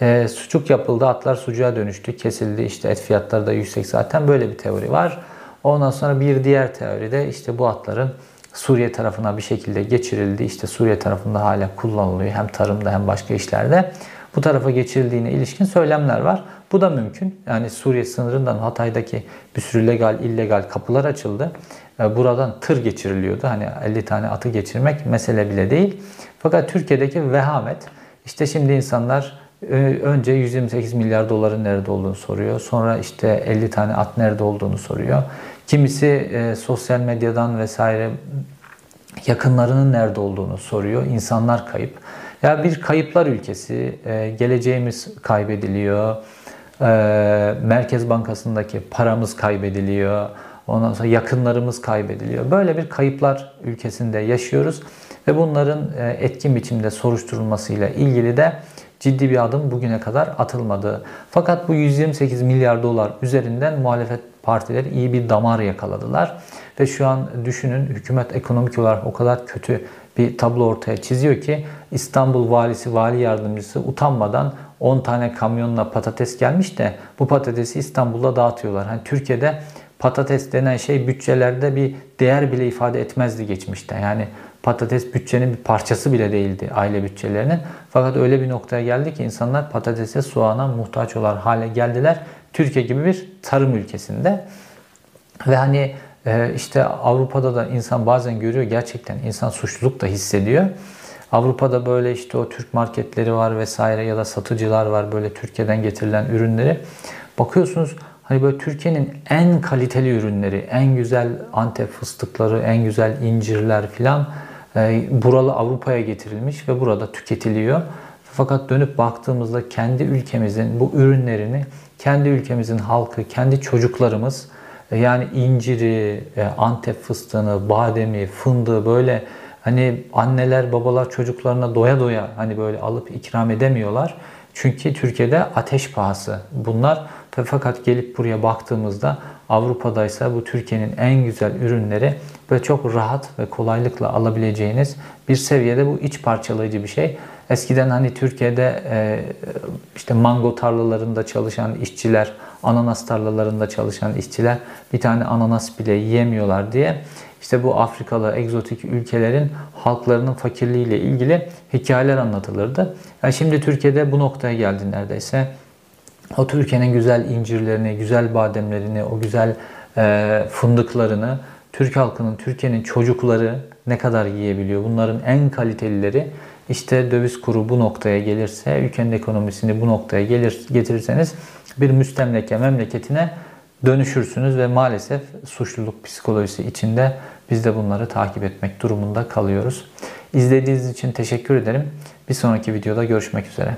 E, 0.02 0.28
sucuk 0.28 0.70
yapıldı 0.70 1.08
atlar 1.08 1.36
sucuğa 1.36 1.76
dönüştü 1.76 2.18
kesildi 2.18 2.62
işte 2.62 2.90
et 2.90 3.02
fiyatları 3.02 3.48
da 3.48 3.52
yüksek 3.52 3.86
zaten 3.86 4.28
böyle 4.28 4.50
bir 4.50 4.58
teori 4.58 4.92
var. 4.92 5.20
Ondan 5.64 5.92
sonra 5.92 6.20
bir 6.20 6.44
diğer 6.44 6.74
teori 6.74 7.12
de 7.12 7.30
işte 7.30 7.58
bu 7.58 7.68
atların 7.68 8.12
Suriye 8.54 8.92
tarafına 8.92 9.38
bir 9.38 9.42
şekilde 9.42 9.84
geçirildi. 9.84 10.44
İşte 10.44 10.68
Suriye 10.68 11.00
tarafında 11.00 11.42
hala 11.46 11.70
kullanılıyor 11.76 12.32
hem 12.32 12.48
tarımda 12.48 12.92
hem 12.92 13.08
başka 13.08 13.34
işlerde. 13.34 13.92
Bu 14.36 14.42
tarafa 14.42 14.72
geçirildiğine 14.72 15.32
ilişkin 15.32 15.66
söylemler 15.66 16.20
var. 16.20 16.44
Bu 16.72 16.82
da 16.82 16.90
mümkün. 16.90 17.42
Yani 17.48 17.70
Suriye 17.70 18.06
sınırından 18.06 18.58
Hatay'daki 18.58 19.24
bir 19.56 19.62
sürü 19.62 19.88
legal, 19.88 20.20
illegal 20.20 20.64
kapılar 20.70 21.06
açıldı. 21.06 21.52
E, 22.00 22.16
buradan 22.16 22.60
tır 22.62 22.84
geçiriliyordu. 22.84 23.48
Hani 23.48 23.68
50 23.86 24.06
tane 24.06 24.28
atı 24.28 24.50
geçirmek 24.50 25.06
mesele 25.06 25.50
bile 25.50 25.70
değil. 25.70 26.02
Fakat 26.40 26.70
Türkiye'deki 26.70 27.32
vehamet 27.32 27.78
işte 28.26 28.48
şimdi 28.48 28.74
insanlar 28.74 29.40
e, 29.70 29.76
önce 30.04 30.32
128 30.32 30.94
milyar 30.94 31.30
doların 31.30 31.64
nerede 31.64 31.92
olduğunu 31.92 32.16
soruyor. 32.16 32.60
Sonra 32.60 32.98
işte 32.98 33.28
50 33.28 33.70
tane 33.70 33.94
at 33.94 34.18
nerede 34.18 34.44
olduğunu 34.44 34.78
soruyor. 34.78 35.24
Kimisi 35.68 36.06
e, 36.06 36.56
sosyal 36.56 37.00
medyadan 37.00 37.60
vesaire 37.60 38.10
yakınlarının 39.28 39.92
nerede 39.92 40.20
olduğunu 40.20 40.58
soruyor. 40.58 41.06
İnsanlar 41.06 41.72
kayıp. 41.72 41.98
Ya 42.44 42.64
bir 42.64 42.82
kayıplar 42.82 43.26
ülkesi. 43.26 44.00
E, 44.06 44.36
geleceğimiz 44.40 45.16
kaybediliyor. 45.22 46.16
E, 46.82 46.88
Merkez 47.64 48.10
Bankası'ndaki 48.10 48.80
paramız 48.92 49.36
kaybediliyor. 49.36 50.30
Ondan 50.68 50.94
sonra 50.94 51.08
yakınlarımız 51.08 51.82
kaybediliyor. 51.82 52.52
Böyle 52.52 52.78
bir 52.78 52.90
kayıplar 52.90 53.54
ülkesinde 53.64 54.20
yaşıyoruz 54.20 54.82
ve 55.28 55.38
bunların 55.38 55.80
e, 55.98 56.10
etkin 56.10 56.56
biçimde 56.56 56.92
soruşturulmasıyla 56.92 57.90
ilgili 57.90 58.38
de 58.38 58.54
ciddi 59.00 59.30
bir 59.30 59.46
adım 59.46 59.72
bugüne 59.72 60.00
kadar 60.00 60.30
atılmadı. 60.38 61.04
Fakat 61.32 61.68
bu 61.68 61.74
128 61.74 62.42
milyar 62.42 62.84
dolar 62.84 63.12
üzerinden 63.22 63.80
muhalefet 63.80 64.20
partileri 64.44 64.90
iyi 64.90 65.14
bir 65.14 65.30
damar 65.30 65.60
yakaladılar. 65.60 66.38
Ve 66.80 66.88
şu 66.88 67.08
an 67.08 67.30
düşünün 67.46 67.86
hükümet 67.86 68.36
ekonomik 68.36 68.80
olarak 68.80 69.06
o 69.06 69.14
kadar 69.14 69.46
kötü 69.46 69.86
bir 70.18 70.38
tablo 70.38 70.66
ortaya 70.66 70.98
çiziyor 70.98 71.42
ki 71.42 71.66
İstanbul 71.92 72.52
valisi, 72.52 72.94
vali 72.94 73.22
yardımcısı 73.22 73.80
utanmadan 73.80 74.54
10 74.80 75.02
tane 75.02 75.34
kamyonla 75.34 75.92
patates 75.92 76.38
gelmiş 76.38 76.78
de 76.78 76.94
bu 77.20 77.28
patatesi 77.28 77.80
İstanbul'da 77.80 78.36
dağıtıyorlar. 78.36 78.88
Hani 78.88 79.02
Türkiye'de 79.06 79.62
patates 80.00 80.52
denen 80.52 80.78
şey 80.78 81.08
bütçelerde 81.08 81.76
bir 81.76 81.96
değer 82.20 82.52
bile 82.52 82.68
ifade 82.68 83.02
etmezdi 83.02 83.46
geçmişte. 83.46 83.96
Yani 83.96 84.28
patates 84.64 85.14
bütçenin 85.14 85.52
bir 85.52 85.58
parçası 85.58 86.14
bile 86.14 86.32
değildi 86.32 86.70
aile 86.76 87.04
bütçelerinin. 87.04 87.60
Fakat 87.90 88.18
öyle 88.18 88.42
bir 88.42 88.50
noktaya 88.50 88.84
geldi 88.84 89.14
ki 89.14 89.24
insanlar 89.24 89.72
patatese, 89.72 90.22
soğana 90.22 90.68
muhtaç 90.68 91.16
olan 91.16 91.36
hale 91.36 91.68
geldiler. 91.68 92.20
Türkiye 92.54 92.86
gibi 92.86 93.06
bir 93.06 93.32
tarım 93.42 93.76
ülkesinde. 93.76 94.46
Ve 95.48 95.56
hani 95.56 95.96
e, 96.28 96.54
işte 96.56 96.84
Avrupa'da 96.84 97.56
da 97.56 97.66
insan 97.66 98.06
bazen 98.06 98.40
görüyor 98.40 98.64
gerçekten 98.64 99.18
insan 99.18 99.50
suçluluk 99.50 100.02
da 100.02 100.06
hissediyor. 100.06 100.66
Avrupa'da 101.32 101.86
böyle 101.86 102.12
işte 102.12 102.38
o 102.38 102.50
Türk 102.50 102.74
marketleri 102.74 103.34
var 103.34 103.58
vesaire 103.58 104.04
ya 104.04 104.18
da 104.18 104.26
satıcılar 104.26 104.86
var 104.86 105.12
böyle 105.12 105.34
Türkiye'den 105.34 105.84
getirilen 105.84 106.26
ürünleri. 106.26 106.80
Bakıyorsunuz 107.40 107.96
Hani 108.28 108.42
böyle 108.42 108.58
Türkiye'nin 108.58 109.14
en 109.30 109.62
kaliteli 109.62 110.10
ürünleri, 110.10 110.58
en 110.58 110.96
güzel 110.96 111.30
Antep 111.54 111.92
fıstıkları, 111.92 112.60
en 112.60 112.84
güzel 112.84 113.22
incirler 113.22 113.90
filan 113.90 114.28
e, 114.76 115.04
buralı 115.12 115.54
Avrupa'ya 115.54 116.02
getirilmiş 116.02 116.70
ve 116.70 116.80
burada 116.80 117.12
tüketiliyor. 117.12 117.82
Fakat 118.24 118.70
dönüp 118.70 118.98
baktığımızda 118.98 119.70
kendi 119.70 120.04
ülkemizin 120.04 120.80
bu 120.80 120.92
ürünlerini 120.96 121.66
kendi 122.00 122.30
ülkemizin 122.30 122.78
halkı, 122.78 123.24
kendi 123.24 123.62
çocuklarımız 123.62 124.48
yani 124.92 125.28
inciri, 125.34 126.24
e, 126.38 126.44
Antep 126.58 127.04
fıstığını, 127.04 127.70
bademi, 127.70 128.26
fındığı 128.26 128.86
böyle 128.86 129.24
hani 129.62 130.04
anneler, 130.14 130.74
babalar 130.74 131.10
çocuklarına 131.10 131.76
doya 131.76 132.00
doya 132.00 132.28
hani 132.36 132.58
böyle 132.58 132.80
alıp 132.80 133.12
ikram 133.12 133.52
edemiyorlar. 133.52 134.18
Çünkü 134.54 134.94
Türkiye'de 134.94 135.40
ateş 135.40 135.92
pahası. 135.92 136.40
Bunlar 136.52 137.06
fakat 137.46 137.86
gelip 137.86 138.18
buraya 138.18 138.44
baktığımızda 138.44 139.18
Avrupa'daysa 139.50 140.36
bu 140.36 140.44
Türkiye'nin 140.44 140.98
en 140.98 141.24
güzel 141.24 141.56
ürünleri 141.56 142.14
böyle 142.50 142.64
çok 142.64 142.96
rahat 142.96 143.30
ve 143.40 143.46
kolaylıkla 143.46 144.14
alabileceğiniz 144.14 144.96
bir 145.30 145.36
seviyede 145.36 145.88
bu 145.88 146.00
iç 146.00 146.22
parçalayıcı 146.22 146.84
bir 146.84 146.88
şey. 146.88 147.18
Eskiden 147.50 147.90
hani 147.90 148.14
Türkiye'de 148.14 148.84
e, 148.90 149.20
işte 149.96 150.14
mango 150.14 150.56
tarlalarında 150.56 151.26
çalışan 151.26 151.76
işçiler, 151.76 152.34
ananas 152.64 153.06
tarlalarında 153.06 153.70
çalışan 153.70 154.16
işçiler 154.16 154.58
bir 154.94 155.00
tane 155.00 155.24
ananas 155.24 155.80
bile 155.80 155.94
yiyemiyorlar 155.94 156.72
diye 156.72 157.02
işte 157.42 157.64
bu 157.64 157.80
Afrikalı 157.80 158.36
egzotik 158.36 158.86
ülkelerin 158.86 159.52
halklarının 159.74 160.34
fakirliğiyle 160.34 161.00
ilgili 161.00 161.50
hikayeler 161.74 162.18
anlatılırdı. 162.18 162.96
Yani 163.24 163.34
şimdi 163.34 163.62
Türkiye'de 163.62 164.12
bu 164.12 164.20
noktaya 164.20 164.54
geldi 164.54 164.92
neredeyse. 164.92 165.48
O 166.38 166.48
Türkiye'nin 166.48 166.94
güzel 166.94 167.30
incirlerini, 167.30 167.98
güzel 167.98 168.34
bademlerini, 168.34 169.04
o 169.04 169.20
güzel 169.20 169.56
e, 169.98 170.44
fındıklarını 170.52 171.40
Türk 171.74 171.96
halkının, 171.96 172.36
Türkiye'nin 172.36 172.84
çocukları 172.84 173.56
ne 173.88 173.98
kadar 173.98 174.26
yiyebiliyor? 174.26 174.84
Bunların 174.84 175.20
en 175.26 175.50
kalitelileri 175.50 176.28
işte 176.70 177.12
döviz 177.12 177.42
kuru 177.42 177.70
bu 177.70 177.80
noktaya 177.80 178.20
gelirse, 178.20 178.80
ülkenin 178.80 179.12
ekonomisini 179.12 179.82
bu 179.82 179.88
noktaya 179.88 180.26
gelir, 180.26 180.66
getirirseniz 180.72 181.34
bir 181.82 181.90
müstemleke 181.90 182.58
memleketine 182.58 183.30
dönüşürsünüz 183.86 184.58
ve 184.58 184.68
maalesef 184.68 185.22
suçluluk 185.46 186.04
psikolojisi 186.04 186.64
içinde 186.64 187.14
biz 187.52 187.66
de 187.66 187.76
bunları 187.76 188.08
takip 188.10 188.44
etmek 188.44 188.82
durumunda 188.82 189.28
kalıyoruz. 189.28 189.86
İzlediğiniz 190.34 190.90
için 190.90 191.12
teşekkür 191.12 191.56
ederim. 191.56 191.92
Bir 192.30 192.34
sonraki 192.34 192.74
videoda 192.74 193.04
görüşmek 193.04 193.48
üzere. 193.48 193.78